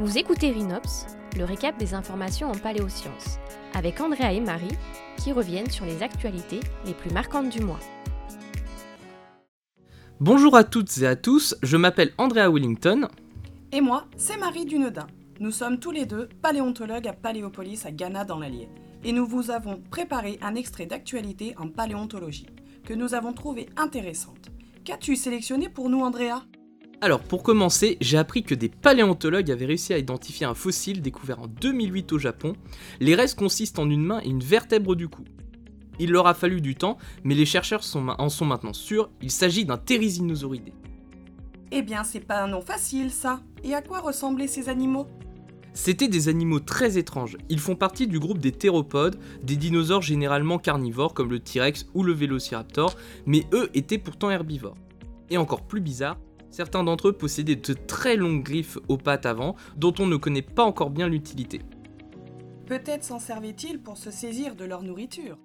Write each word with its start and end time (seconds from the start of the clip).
Vous 0.00 0.18
écoutez 0.18 0.50
Rhinops, 0.50 1.06
le 1.38 1.44
récap 1.44 1.78
des 1.78 1.94
informations 1.94 2.50
en 2.50 2.58
paléosciences, 2.58 3.38
avec 3.74 4.00
Andrea 4.00 4.32
et 4.32 4.40
Marie 4.40 4.76
qui 5.18 5.30
reviennent 5.30 5.70
sur 5.70 5.86
les 5.86 6.02
actualités 6.02 6.58
les 6.84 6.94
plus 6.94 7.12
marquantes 7.12 7.48
du 7.48 7.60
mois. 7.60 7.78
Bonjour 10.18 10.56
à 10.56 10.64
toutes 10.64 10.98
et 10.98 11.06
à 11.06 11.14
tous, 11.14 11.54
je 11.62 11.76
m'appelle 11.76 12.12
Andrea 12.18 12.50
Wellington. 12.50 13.06
Et 13.70 13.80
moi, 13.80 14.06
c'est 14.16 14.36
Marie 14.36 14.64
Dunedin. 14.64 15.06
Nous 15.38 15.52
sommes 15.52 15.78
tous 15.78 15.92
les 15.92 16.06
deux 16.06 16.28
paléontologues 16.42 17.06
à 17.06 17.12
Paléopolis 17.12 17.86
à 17.86 17.92
Ghana 17.92 18.24
dans 18.24 18.40
l'Allier. 18.40 18.68
Et 19.04 19.12
nous 19.12 19.26
vous 19.28 19.52
avons 19.52 19.80
préparé 19.92 20.40
un 20.42 20.56
extrait 20.56 20.86
d'actualité 20.86 21.54
en 21.56 21.68
paléontologie, 21.68 22.48
que 22.84 22.94
nous 22.94 23.14
avons 23.14 23.32
trouvé 23.32 23.68
intéressante. 23.76 24.50
Qu'as-tu 24.84 25.14
sélectionné 25.14 25.68
pour 25.68 25.88
nous, 25.88 26.00
Andrea? 26.00 26.42
Alors 27.04 27.20
pour 27.20 27.42
commencer, 27.42 27.98
j'ai 28.00 28.16
appris 28.16 28.42
que 28.42 28.54
des 28.54 28.70
paléontologues 28.70 29.50
avaient 29.50 29.66
réussi 29.66 29.92
à 29.92 29.98
identifier 29.98 30.46
un 30.46 30.54
fossile 30.54 31.02
découvert 31.02 31.38
en 31.38 31.46
2008 31.46 32.12
au 32.12 32.18
Japon. 32.18 32.54
Les 32.98 33.14
restes 33.14 33.38
consistent 33.38 33.78
en 33.78 33.90
une 33.90 34.02
main 34.02 34.22
et 34.24 34.28
une 34.28 34.42
vertèbre 34.42 34.94
du 34.94 35.08
cou. 35.08 35.22
Il 35.98 36.10
leur 36.10 36.26
a 36.26 36.32
fallu 36.32 36.62
du 36.62 36.76
temps, 36.76 36.96
mais 37.22 37.34
les 37.34 37.44
chercheurs 37.44 37.82
en 37.94 38.28
sont 38.30 38.46
maintenant 38.46 38.72
sûrs, 38.72 39.10
il 39.20 39.30
s'agit 39.30 39.66
d'un 39.66 39.76
Therizinosauridae. 39.76 40.72
Eh 41.72 41.82
bien, 41.82 42.04
c'est 42.04 42.20
pas 42.20 42.42
un 42.42 42.48
nom 42.48 42.62
facile 42.62 43.10
ça. 43.10 43.40
Et 43.62 43.74
à 43.74 43.82
quoi 43.82 44.00
ressemblaient 44.00 44.46
ces 44.46 44.70
animaux? 44.70 45.06
C'étaient 45.74 46.08
des 46.08 46.28
animaux 46.28 46.60
très 46.60 46.96
étranges. 46.96 47.36
Ils 47.50 47.60
font 47.60 47.76
partie 47.76 48.06
du 48.06 48.18
groupe 48.18 48.38
des 48.38 48.52
théropodes, 48.52 49.18
des 49.42 49.56
dinosaures 49.56 50.00
généralement 50.00 50.58
carnivores 50.58 51.12
comme 51.12 51.30
le 51.30 51.40
T-Rex 51.40 51.86
ou 51.92 52.02
le 52.02 52.14
Vélociraptor, 52.14 52.96
mais 53.26 53.44
eux 53.52 53.68
étaient 53.74 53.98
pourtant 53.98 54.30
herbivores. 54.30 54.78
Et 55.28 55.36
encore 55.36 55.66
plus 55.66 55.80
bizarre, 55.80 56.16
Certains 56.54 56.84
d'entre 56.84 57.08
eux 57.08 57.12
possédaient 57.12 57.56
de 57.56 57.72
très 57.72 58.14
longues 58.14 58.44
griffes 58.44 58.78
aux 58.86 58.96
pattes 58.96 59.26
avant, 59.26 59.56
dont 59.76 59.92
on 59.98 60.06
ne 60.06 60.14
connaît 60.14 60.40
pas 60.40 60.62
encore 60.62 60.90
bien 60.90 61.08
l'utilité. 61.08 61.62
Peut-être 62.66 63.02
s'en 63.02 63.18
servaient-ils 63.18 63.80
pour 63.80 63.96
se 63.96 64.12
saisir 64.12 64.54
de 64.54 64.64
leur 64.64 64.84
nourriture 64.84 65.36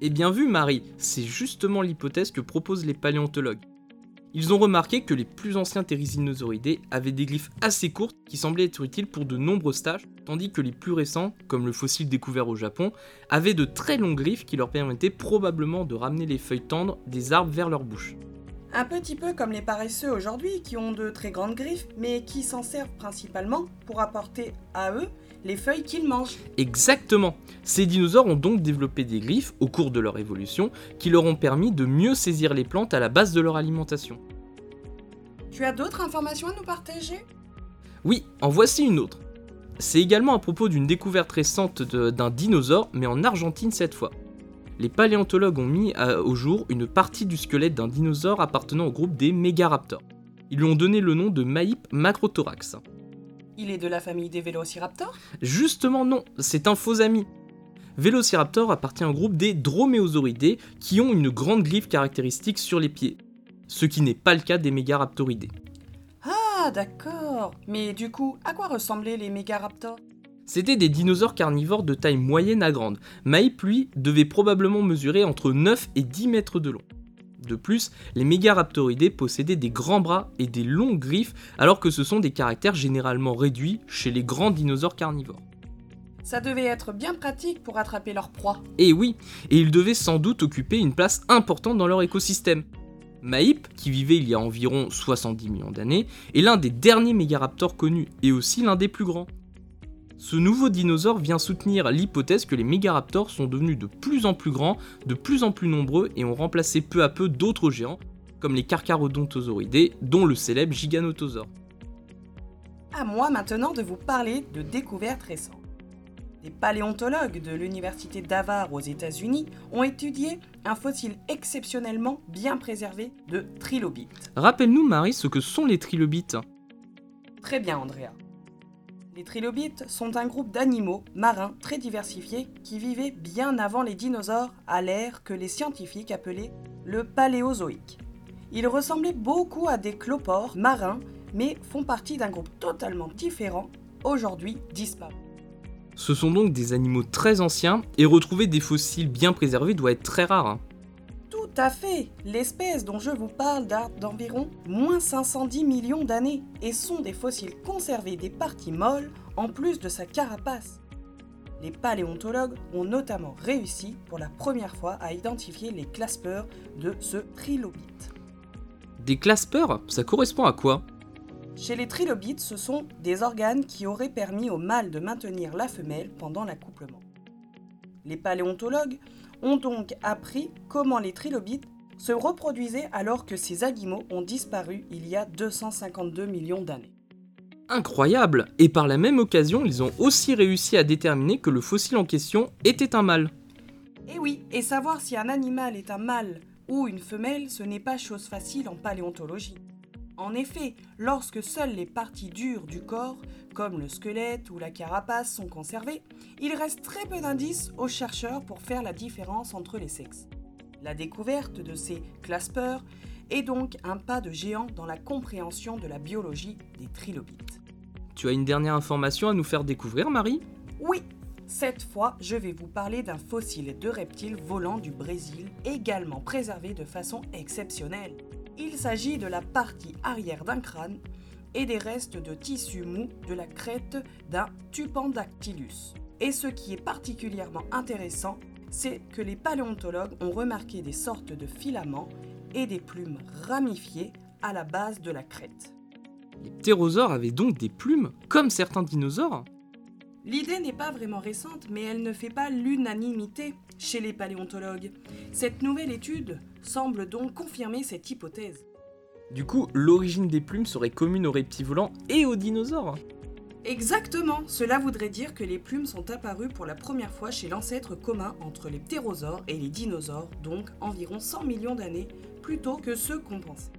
Eh 0.00 0.10
bien 0.10 0.30
vu 0.30 0.46
Marie, 0.46 0.84
c'est 0.96 1.24
justement 1.24 1.82
l'hypothèse 1.82 2.30
que 2.30 2.40
proposent 2.40 2.86
les 2.86 2.94
paléontologues. 2.94 3.64
Ils 4.32 4.52
ont 4.52 4.58
remarqué 4.58 5.00
que 5.00 5.12
les 5.12 5.24
plus 5.24 5.56
anciens 5.56 5.82
Therizinosauridae 5.82 6.78
avaient 6.92 7.10
des 7.10 7.26
griffes 7.26 7.50
assez 7.60 7.90
courtes 7.90 8.16
qui 8.24 8.36
semblaient 8.36 8.66
être 8.66 8.84
utiles 8.84 9.08
pour 9.08 9.24
de 9.24 9.36
nombreuses 9.36 9.82
tâches, 9.82 10.06
tandis 10.24 10.52
que 10.52 10.60
les 10.60 10.70
plus 10.70 10.92
récents, 10.92 11.34
comme 11.48 11.66
le 11.66 11.72
fossile 11.72 12.08
découvert 12.08 12.46
au 12.46 12.54
Japon, 12.54 12.92
avaient 13.28 13.54
de 13.54 13.64
très 13.64 13.96
longues 13.96 14.18
griffes 14.18 14.44
qui 14.44 14.56
leur 14.56 14.70
permettaient 14.70 15.10
probablement 15.10 15.84
de 15.84 15.96
ramener 15.96 16.26
les 16.26 16.38
feuilles 16.38 16.68
tendres 16.68 16.98
des 17.08 17.32
arbres 17.32 17.50
vers 17.50 17.68
leur 17.68 17.82
bouche. 17.82 18.14
Un 18.76 18.84
petit 18.86 19.14
peu 19.14 19.34
comme 19.34 19.52
les 19.52 19.62
paresseux 19.62 20.10
aujourd'hui 20.10 20.60
qui 20.62 20.76
ont 20.76 20.90
de 20.90 21.08
très 21.08 21.30
grandes 21.30 21.54
griffes, 21.54 21.86
mais 21.96 22.24
qui 22.24 22.42
s'en 22.42 22.64
servent 22.64 22.90
principalement 22.98 23.66
pour 23.86 24.00
apporter 24.00 24.52
à 24.74 24.90
eux 24.90 25.06
les 25.44 25.56
feuilles 25.56 25.84
qu'ils 25.84 26.08
mangent. 26.08 26.38
Exactement. 26.56 27.36
Ces 27.62 27.86
dinosaures 27.86 28.26
ont 28.26 28.34
donc 28.34 28.62
développé 28.62 29.04
des 29.04 29.20
griffes 29.20 29.54
au 29.60 29.68
cours 29.68 29.92
de 29.92 30.00
leur 30.00 30.18
évolution 30.18 30.72
qui 30.98 31.08
leur 31.08 31.22
ont 31.22 31.36
permis 31.36 31.70
de 31.70 31.84
mieux 31.84 32.16
saisir 32.16 32.52
les 32.52 32.64
plantes 32.64 32.94
à 32.94 32.98
la 32.98 33.08
base 33.08 33.32
de 33.32 33.40
leur 33.40 33.54
alimentation. 33.54 34.18
Tu 35.52 35.64
as 35.64 35.70
d'autres 35.70 36.00
informations 36.00 36.48
à 36.48 36.54
nous 36.56 36.64
partager? 36.64 37.24
Oui, 38.02 38.26
en 38.42 38.48
voici 38.48 38.84
une 38.84 38.98
autre. 38.98 39.20
C'est 39.78 40.00
également 40.00 40.34
à 40.34 40.40
propos 40.40 40.68
d'une 40.68 40.88
découverte 40.88 41.30
récente 41.30 41.82
d'un 41.82 42.30
dinosaure, 42.30 42.88
mais 42.92 43.06
en 43.06 43.22
Argentine 43.22 43.70
cette 43.70 43.94
fois 43.94 44.10
les 44.78 44.88
paléontologues 44.88 45.58
ont 45.58 45.66
mis 45.66 45.94
au 45.96 46.34
jour 46.34 46.66
une 46.68 46.86
partie 46.86 47.26
du 47.26 47.36
squelette 47.36 47.74
d'un 47.74 47.88
dinosaure 47.88 48.40
appartenant 48.40 48.86
au 48.86 48.92
groupe 48.92 49.16
des 49.16 49.32
Megaraptors. 49.32 50.02
Ils 50.50 50.58
lui 50.58 50.66
ont 50.66 50.76
donné 50.76 51.00
le 51.00 51.14
nom 51.14 51.28
de 51.30 51.42
Maip 51.42 51.88
macrothorax. 51.92 52.76
Il 53.56 53.70
est 53.70 53.78
de 53.78 53.86
la 53.86 54.00
famille 54.00 54.30
des 54.30 54.40
Vélociraptors? 54.40 55.14
Justement 55.40 56.04
non, 56.04 56.24
c'est 56.38 56.66
un 56.66 56.74
faux 56.74 57.00
ami. 57.00 57.24
Vélociraptor 57.96 58.72
appartient 58.72 59.04
au 59.04 59.12
groupe 59.12 59.36
des 59.36 59.54
Droméosauridés 59.54 60.58
qui 60.80 61.00
ont 61.00 61.12
une 61.12 61.28
grande 61.28 61.62
griffe 61.62 61.88
caractéristique 61.88 62.58
sur 62.58 62.80
les 62.80 62.88
pieds, 62.88 63.16
ce 63.68 63.86
qui 63.86 64.02
n'est 64.02 64.14
pas 64.14 64.34
le 64.34 64.40
cas 64.40 64.58
des 64.58 64.72
Megaraptoridés. 64.72 65.50
Ah 66.24 66.72
d'accord, 66.72 67.52
mais 67.68 67.92
du 67.92 68.10
coup, 68.10 68.36
à 68.44 68.54
quoi 68.54 68.66
ressemblaient 68.66 69.16
les 69.16 69.30
Megaraptors? 69.30 69.96
C'était 70.46 70.76
des 70.76 70.88
dinosaures 70.88 71.34
carnivores 71.34 71.82
de 71.82 71.94
taille 71.94 72.16
moyenne 72.16 72.62
à 72.62 72.72
grande. 72.72 72.98
Maïp, 73.24 73.62
lui, 73.62 73.90
devait 73.96 74.24
probablement 74.24 74.82
mesurer 74.82 75.24
entre 75.24 75.52
9 75.52 75.90
et 75.94 76.02
10 76.02 76.28
mètres 76.28 76.60
de 76.60 76.70
long. 76.70 76.82
De 77.46 77.56
plus, 77.56 77.90
les 78.14 78.24
Megaraptoridés 78.24 79.10
possédaient 79.10 79.56
des 79.56 79.70
grands 79.70 80.00
bras 80.00 80.30
et 80.38 80.46
des 80.46 80.64
longues 80.64 80.98
griffes, 80.98 81.34
alors 81.58 81.80
que 81.80 81.90
ce 81.90 82.04
sont 82.04 82.20
des 82.20 82.30
caractères 82.30 82.74
généralement 82.74 83.34
réduits 83.34 83.80
chez 83.86 84.10
les 84.10 84.24
grands 84.24 84.50
dinosaures 84.50 84.96
carnivores. 84.96 85.42
Ça 86.22 86.40
devait 86.40 86.64
être 86.64 86.94
bien 86.94 87.14
pratique 87.14 87.62
pour 87.62 87.76
attraper 87.76 88.14
leur 88.14 88.30
proie. 88.30 88.62
Et 88.78 88.88
eh 88.88 88.92
oui, 88.94 89.16
et 89.50 89.58
ils 89.58 89.70
devaient 89.70 89.92
sans 89.92 90.18
doute 90.18 90.42
occuper 90.42 90.78
une 90.78 90.94
place 90.94 91.20
importante 91.28 91.76
dans 91.76 91.86
leur 91.86 92.00
écosystème. 92.00 92.64
Maïp, 93.20 93.68
qui 93.76 93.90
vivait 93.90 94.16
il 94.16 94.28
y 94.28 94.34
a 94.34 94.38
environ 94.38 94.88
70 94.88 95.50
millions 95.50 95.70
d'années, 95.70 96.06
est 96.34 96.40
l'un 96.40 96.56
des 96.56 96.70
derniers 96.70 97.12
mégaraptors 97.12 97.76
connus 97.76 98.08
et 98.22 98.32
aussi 98.32 98.62
l'un 98.62 98.76
des 98.76 98.88
plus 98.88 99.04
grands. 99.04 99.26
Ce 100.16 100.36
nouveau 100.36 100.68
dinosaure 100.68 101.18
vient 101.18 101.38
soutenir 101.38 101.90
l'hypothèse 101.90 102.46
que 102.46 102.54
les 102.54 102.64
mégaraptors 102.64 103.30
sont 103.30 103.46
devenus 103.46 103.78
de 103.78 103.86
plus 103.86 104.26
en 104.26 104.34
plus 104.34 104.52
grands, 104.52 104.78
de 105.06 105.14
plus 105.14 105.42
en 105.42 105.52
plus 105.52 105.68
nombreux 105.68 106.10
et 106.16 106.24
ont 106.24 106.34
remplacé 106.34 106.80
peu 106.80 107.02
à 107.02 107.08
peu 107.08 107.28
d'autres 107.28 107.70
géants, 107.70 107.98
comme 108.40 108.54
les 108.54 108.64
Carcharodontosauridae, 108.64 109.94
dont 110.02 110.24
le 110.24 110.34
célèbre 110.34 110.72
Giganotosaure. 110.72 111.46
À 112.92 113.04
moi 113.04 113.28
maintenant 113.28 113.72
de 113.72 113.82
vous 113.82 113.96
parler 113.96 114.46
de 114.54 114.62
découvertes 114.62 115.24
récentes. 115.24 115.58
Des 116.44 116.50
paléontologues 116.50 117.40
de 117.40 117.52
l'université 117.52 118.20
d'Avar 118.20 118.72
aux 118.72 118.80
États-Unis 118.80 119.46
ont 119.72 119.82
étudié 119.82 120.38
un 120.64 120.74
fossile 120.74 121.16
exceptionnellement 121.28 122.20
bien 122.28 122.58
préservé 122.58 123.12
de 123.28 123.46
trilobites. 123.58 124.30
Rappelle-nous, 124.36 124.86
Marie, 124.86 125.14
ce 125.14 125.26
que 125.26 125.40
sont 125.40 125.64
les 125.64 125.78
trilobites. 125.78 126.36
Très 127.40 127.60
bien, 127.60 127.78
Andrea. 127.78 128.10
Les 129.16 129.22
trilobites 129.22 129.84
sont 129.86 130.16
un 130.16 130.26
groupe 130.26 130.50
d'animaux 130.50 131.04
marins 131.14 131.54
très 131.60 131.78
diversifiés 131.78 132.48
qui 132.64 132.80
vivaient 132.80 133.12
bien 133.12 133.58
avant 133.58 133.82
les 133.82 133.94
dinosaures 133.94 134.52
à 134.66 134.82
l'ère 134.82 135.22
que 135.22 135.32
les 135.32 135.46
scientifiques 135.46 136.10
appelaient 136.10 136.50
le 136.84 137.04
Paléozoïque. 137.04 137.98
Ils 138.50 138.66
ressemblaient 138.66 139.12
beaucoup 139.12 139.68
à 139.68 139.78
des 139.78 139.96
clopores 139.96 140.56
marins, 140.56 140.98
mais 141.32 141.56
font 141.62 141.84
partie 141.84 142.16
d'un 142.16 142.28
groupe 142.28 142.48
totalement 142.58 143.06
différent, 143.06 143.70
aujourd'hui 144.02 144.58
disparu. 144.72 145.14
Ce 145.94 146.12
sont 146.12 146.32
donc 146.32 146.52
des 146.52 146.72
animaux 146.72 147.04
très 147.04 147.40
anciens, 147.40 147.82
et 147.98 148.06
retrouver 148.06 148.48
des 148.48 148.58
fossiles 148.58 149.08
bien 149.08 149.32
préservés 149.32 149.74
doit 149.74 149.92
être 149.92 150.02
très 150.02 150.24
rare. 150.24 150.48
Hein. 150.48 150.60
Tout 151.54 151.60
à 151.60 151.70
fait 151.70 152.08
L'espèce 152.24 152.84
dont 152.84 152.98
je 152.98 153.10
vous 153.10 153.28
parle 153.28 153.66
date 153.66 154.00
d'environ 154.00 154.50
moins 154.66 154.98
510 154.98 155.64
millions 155.64 156.04
d'années 156.04 156.42
et 156.62 156.72
sont 156.72 157.00
des 157.00 157.12
fossiles 157.12 157.54
conservés 157.62 158.16
des 158.16 158.30
parties 158.30 158.72
molles 158.72 159.12
en 159.36 159.48
plus 159.48 159.78
de 159.78 159.88
sa 159.88 160.04
carapace. 160.04 160.80
Les 161.62 161.70
paléontologues 161.70 162.56
ont 162.72 162.84
notamment 162.84 163.36
réussi 163.38 163.96
pour 164.06 164.18
la 164.18 164.28
première 164.30 164.74
fois 164.74 164.94
à 164.94 165.12
identifier 165.12 165.70
les 165.70 165.84
claspeurs 165.84 166.48
de 166.76 166.96
ce 166.98 167.18
trilobite. 167.18 168.12
Des 169.06 169.18
claspeurs 169.18 169.80
Ça 169.86 170.02
correspond 170.02 170.44
à 170.44 170.52
quoi? 170.52 170.82
Chez 171.54 171.76
les 171.76 171.86
trilobites, 171.86 172.40
ce 172.40 172.56
sont 172.56 172.84
des 173.00 173.22
organes 173.22 173.64
qui 173.64 173.86
auraient 173.86 174.08
permis 174.08 174.50
au 174.50 174.58
mâle 174.58 174.90
de 174.90 174.98
maintenir 174.98 175.56
la 175.56 175.68
femelle 175.68 176.10
pendant 176.18 176.44
l'accouplement. 176.44 177.00
Les 178.04 178.16
paléontologues 178.16 178.98
ont 179.44 179.56
donc 179.56 179.94
appris 180.02 180.50
comment 180.68 180.98
les 180.98 181.12
trilobites 181.12 181.68
se 181.98 182.12
reproduisaient 182.12 182.88
alors 182.92 183.24
que 183.24 183.36
ces 183.36 183.62
animaux 183.62 184.02
ont 184.10 184.22
disparu 184.22 184.84
il 184.90 185.06
y 185.06 185.14
a 185.14 185.26
252 185.26 186.26
millions 186.26 186.62
d'années. 186.62 186.92
Incroyable 187.68 188.46
Et 188.58 188.68
par 188.68 188.88
la 188.88 188.98
même 188.98 189.18
occasion, 189.18 189.64
ils 189.64 189.82
ont 189.82 189.92
aussi 189.98 190.34
réussi 190.34 190.76
à 190.76 190.84
déterminer 190.84 191.38
que 191.38 191.50
le 191.50 191.60
fossile 191.60 191.96
en 191.96 192.04
question 192.04 192.50
était 192.64 192.94
un 192.94 193.02
mâle. 193.02 193.30
Et 194.06 194.12
eh 194.16 194.18
oui, 194.18 194.42
et 194.50 194.60
savoir 194.60 195.00
si 195.00 195.16
un 195.16 195.28
animal 195.28 195.76
est 195.76 195.90
un 195.90 195.98
mâle 195.98 196.40
ou 196.68 196.88
une 196.88 196.98
femelle, 196.98 197.48
ce 197.48 197.62
n'est 197.62 197.80
pas 197.80 197.96
chose 197.96 198.26
facile 198.26 198.68
en 198.68 198.76
paléontologie. 198.76 199.54
En 200.16 200.34
effet, 200.34 200.76
lorsque 200.98 201.42
seules 201.42 201.74
les 201.74 201.86
parties 201.86 202.30
dures 202.30 202.66
du 202.66 202.82
corps, 202.82 203.16
comme 203.52 203.80
le 203.80 203.88
squelette 203.88 204.48
ou 204.50 204.58
la 204.58 204.70
carapace, 204.70 205.34
sont 205.34 205.48
conservées, 205.48 206.02
il 206.40 206.54
reste 206.54 206.82
très 206.82 207.04
peu 207.06 207.20
d'indices 207.20 207.72
aux 207.78 207.88
chercheurs 207.88 208.44
pour 208.44 208.60
faire 208.60 208.82
la 208.82 208.92
différence 208.92 209.54
entre 209.54 209.78
les 209.78 209.88
sexes. 209.88 210.28
La 210.82 210.94
découverte 210.94 211.60
de 211.60 211.74
ces 211.74 212.02
claspeurs 212.22 212.84
est 213.30 213.42
donc 213.42 213.76
un 213.82 213.96
pas 213.96 214.20
de 214.20 214.30
géant 214.30 214.66
dans 214.76 214.86
la 214.86 214.98
compréhension 214.98 215.76
de 215.76 215.88
la 215.88 215.98
biologie 215.98 216.58
des 216.78 216.86
trilobites. 216.86 217.60
Tu 218.14 218.28
as 218.28 218.32
une 218.32 218.44
dernière 218.44 218.74
information 218.74 219.28
à 219.30 219.34
nous 219.34 219.42
faire 219.42 219.64
découvrir, 219.64 220.10
Marie? 220.10 220.40
Oui 220.78 221.02
Cette 221.46 221.82
fois, 221.82 222.16
je 222.20 222.36
vais 222.36 222.52
vous 222.52 222.68
parler 222.68 223.02
d'un 223.02 223.18
fossile 223.18 223.76
de 223.78 223.88
reptile 223.88 224.36
volant 224.36 224.78
du 224.78 224.92
Brésil, 224.92 225.48
également 225.64 226.20
préservé 226.20 226.74
de 226.74 226.84
façon 226.84 227.22
exceptionnelle. 227.32 228.14
Il 228.58 228.74
s'agit 228.74 229.18
de 229.18 229.26
la 229.26 229.40
partie 229.40 229.94
arrière 230.02 230.44
d'un 230.44 230.60
crâne 230.60 230.98
et 231.54 231.66
des 231.66 231.78
restes 231.78 232.16
de 232.16 232.34
tissu 232.34 232.82
mou 232.82 233.08
de 233.28 233.34
la 233.34 233.46
crête 233.46 233.96
d'un 234.30 234.46
Tupandactylus. 234.70 235.94
Et 236.20 236.30
ce 236.30 236.46
qui 236.46 236.72
est 236.72 236.82
particulièrement 236.82 237.64
intéressant, 237.72 238.38
c'est 238.70 239.00
que 239.12 239.22
les 239.22 239.36
paléontologues 239.36 240.16
ont 240.20 240.30
remarqué 240.30 240.82
des 240.82 240.92
sortes 240.92 241.32
de 241.32 241.46
filaments 241.46 242.08
et 242.54 242.66
des 242.66 242.80
plumes 242.80 243.18
ramifiées 243.42 244.12
à 244.42 244.52
la 244.52 244.64
base 244.64 245.00
de 245.00 245.10
la 245.10 245.22
crête. 245.22 245.74
Les 246.42 246.50
ptérosaures 246.50 247.12
avaient 247.12 247.30
donc 247.30 247.58
des 247.58 247.68
plumes 247.68 248.12
comme 248.28 248.50
certains 248.50 248.82
dinosaures 248.82 249.44
L'idée 250.26 250.58
n'est 250.58 250.72
pas 250.72 250.90
vraiment 250.90 251.18
récente, 251.18 251.68
mais 251.70 251.82
elle 251.82 252.02
ne 252.02 252.14
fait 252.14 252.30
pas 252.30 252.48
l'unanimité 252.48 253.54
chez 253.76 254.00
les 254.00 254.14
paléontologues. 254.14 254.90
Cette 255.32 255.62
nouvelle 255.62 255.92
étude 255.92 256.40
semble 256.62 257.06
donc 257.06 257.34
confirmer 257.34 257.82
cette 257.82 258.10
hypothèse. 258.10 258.64
Du 259.32 259.44
coup, 259.44 259.68
l'origine 259.74 260.26
des 260.26 260.40
plumes 260.40 260.64
serait 260.64 260.88
commune 260.88 261.26
aux 261.26 261.32
reptiles 261.32 261.66
volants 261.66 261.92
et 262.08 262.24
aux 262.24 262.36
dinosaures 262.36 262.96
Exactement, 263.66 264.42
cela 264.46 264.78
voudrait 264.78 265.08
dire 265.10 265.34
que 265.34 265.44
les 265.44 265.58
plumes 265.58 265.86
sont 265.86 266.10
apparues 266.10 266.48
pour 266.48 266.64
la 266.64 266.74
première 266.74 267.12
fois 267.12 267.30
chez 267.30 267.48
l'ancêtre 267.48 267.94
commun 267.94 268.34
entre 268.40 268.68
les 268.68 268.78
ptérosaures 268.78 269.42
et 269.48 269.56
les 269.56 269.70
dinosaures, 269.70 270.30
donc 270.42 270.68
environ 270.80 271.18
100 271.18 271.44
millions 271.44 271.74
d'années 271.74 272.08
plus 272.42 272.58
tôt 272.58 272.76
que 272.76 272.94
ceux 272.94 273.18
qu'on 273.18 273.40
pensait. 273.40 273.72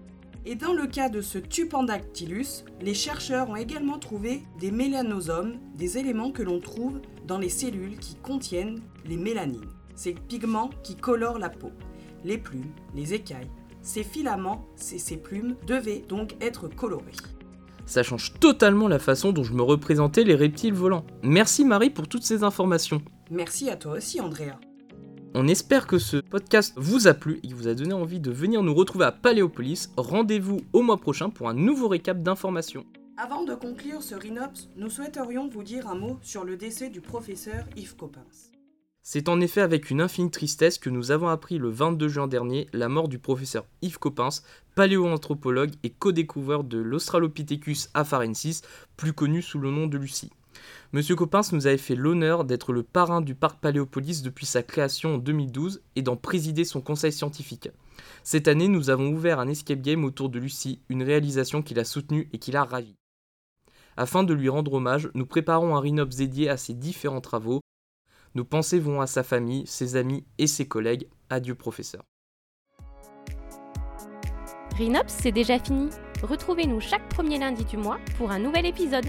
Et 0.48 0.54
dans 0.54 0.74
le 0.74 0.86
cas 0.86 1.10
de 1.10 1.22
ce 1.22 1.40
Tupandactylus, 1.40 2.66
les 2.80 2.94
chercheurs 2.94 3.50
ont 3.50 3.56
également 3.56 3.98
trouvé 3.98 4.44
des 4.60 4.70
mélanosomes, 4.70 5.56
des 5.74 5.98
éléments 5.98 6.32
que 6.32 6.44
l'on 6.44 6.60
trouve 6.60 7.02
dans 7.26 7.40
les 7.40 7.50
cellules 7.50 7.98
qui 7.98 8.16
contiennent 8.16 8.82
les 9.06 9.18
mélanines, 9.18 9.66
ces 9.96 10.14
pigments 10.14 10.70
qui 10.84 10.96
colorent 10.96 11.40
la 11.40 11.50
peau. 11.50 11.72
Les 12.24 12.38
plumes, 12.38 12.72
les 12.94 13.16
écailles, 13.16 13.50
ces 13.82 14.04
filaments, 14.04 14.68
ces, 14.76 15.00
ces 15.00 15.18
plumes 15.18 15.56
devaient 15.66 16.04
donc 16.08 16.36
être 16.42 16.68
colorés. 16.68 17.12
Ça 17.88 18.04
change 18.04 18.34
totalement 18.40 18.88
la 18.88 19.00
façon 19.00 19.32
dont 19.32 19.44
je 19.44 19.54
me 19.54 19.64
représentais 19.64 20.24
les 20.24 20.36
reptiles 20.36 20.74
volants. 20.74 21.06
Merci 21.24 21.66
Marie 21.66 21.90
pour 21.90 22.08
toutes 22.08 22.24
ces 22.24 22.44
informations. 22.44 23.02
Merci 23.32 23.70
à 23.72 23.78
toi 23.78 23.94
aussi 23.94 24.22
Andrea. 24.22 24.60
On 25.38 25.50
espère 25.50 25.86
que 25.86 25.98
ce 25.98 26.16
podcast 26.16 26.74
vous 26.78 27.10
a 27.10 27.14
plu 27.14 27.42
et 27.44 27.52
vous 27.52 27.68
a 27.68 27.74
donné 27.74 27.92
envie 27.92 28.22
de 28.22 28.32
venir 28.32 28.64
nous 28.64 28.74
retrouver 28.74 29.04
à 29.04 29.12
Paléopolis. 29.12 29.90
Rendez-vous 29.98 30.62
au 30.72 30.82
mois 30.82 30.96
prochain 30.96 31.30
pour 31.30 31.50
un 31.50 31.54
nouveau 31.54 31.90
récap 31.90 32.24
d'informations. 32.24 32.86
Avant 33.18 33.44
de 33.44 33.54
conclure 33.54 34.02
ce 34.02 34.16
Rhinops, 34.16 34.70
nous 34.78 34.90
souhaiterions 34.90 35.50
vous 35.50 35.62
dire 35.62 35.90
un 35.90 35.96
mot 35.96 36.18
sur 36.22 36.46
le 36.46 36.56
décès 36.56 36.90
du 36.90 37.02
professeur 37.02 37.66
Yves 37.76 37.98
Coppens. 37.98 38.54
C'est 39.04 39.28
en 39.28 39.42
effet 39.42 39.60
avec 39.60 39.90
une 39.90 40.00
infinie 40.00 40.32
tristesse 40.32 40.78
que 40.78 40.90
nous 40.90 41.12
avons 41.12 41.28
appris 41.28 41.58
le 41.58 41.68
22 41.68 42.08
juin 42.08 42.28
dernier 42.28 42.70
la 42.72 42.88
mort 42.88 43.10
du 43.10 43.20
professeur 43.20 43.66
Yves 43.82 44.00
Coppens, 44.00 44.42
paléoanthropologue 44.76 45.74
et 45.84 45.90
co-découvreur 45.90 46.64
de 46.64 46.78
l'Australopithecus 46.78 47.90
afarensis, 47.94 48.62
plus 48.96 49.12
connu 49.12 49.42
sous 49.42 49.60
le 49.60 49.70
nom 49.70 49.88
de 49.88 49.98
Lucie. 49.98 50.32
Monsieur 50.94 51.16
Coppens 51.16 51.52
nous 51.52 51.68
avait 51.68 51.78
fait 51.78 51.96
l'honneur 51.96 52.46
d'être 52.46 52.74
le 52.74 52.84
parrain 52.84 53.22
du 53.22 53.36
parc 53.36 53.60
Paléopolis 53.60 54.22
depuis 54.22 54.46
sa 54.46 54.64
création 54.64 55.16
en 55.16 55.18
2012 55.18 55.82
et 55.96 56.02
d'en 56.02 56.16
présider 56.16 56.64
son 56.64 56.82
conseil 56.82 57.12
scientifique. 57.12 57.70
Cette 58.24 58.48
année, 58.48 58.68
nous 58.68 58.90
avons 58.90 59.10
ouvert 59.10 59.40
un 59.40 59.48
escape 59.48 59.82
game 59.82 60.06
autour 60.06 60.30
de 60.30 60.40
Lucie, 60.40 60.82
une 60.90 61.04
réalisation 61.04 61.62
qu'il 61.62 61.80
a 61.80 61.84
soutenue 61.84 62.30
et 62.34 62.40
qui 62.40 62.52
l'a 62.52 62.64
ravi. 62.64 62.96
Afin 63.98 64.24
de 64.24 64.34
lui 64.34 64.50
rendre 64.50 64.74
hommage, 64.74 65.10
nous 65.14 65.26
préparons 65.26 65.76
un 65.76 65.80
Rhinops 65.80 66.18
dédié 66.18 66.50
à 66.50 66.58
ses 66.58 66.74
différents 66.74 67.22
travaux. 67.22 67.62
Nos 68.34 68.44
pensées 68.44 68.80
vont 68.80 69.00
à 69.00 69.08
sa 69.08 69.24
famille, 69.24 69.66
ses 69.68 69.96
amis 69.96 70.26
et 70.38 70.48
ses 70.48 70.68
collègues. 70.68 71.08
Adieu 71.30 71.56
professeur. 71.56 72.04
Rhinops, 74.78 75.08
c'est 75.08 75.32
déjà 75.32 75.58
fini. 75.58 75.90
Retrouvez-nous 76.22 76.82
chaque 76.82 77.08
premier 77.08 77.40
lundi 77.40 77.64
du 77.64 77.78
mois 77.78 78.00
pour 78.18 78.32
un 78.32 78.40
nouvel 78.40 78.66
épisode. 78.66 79.06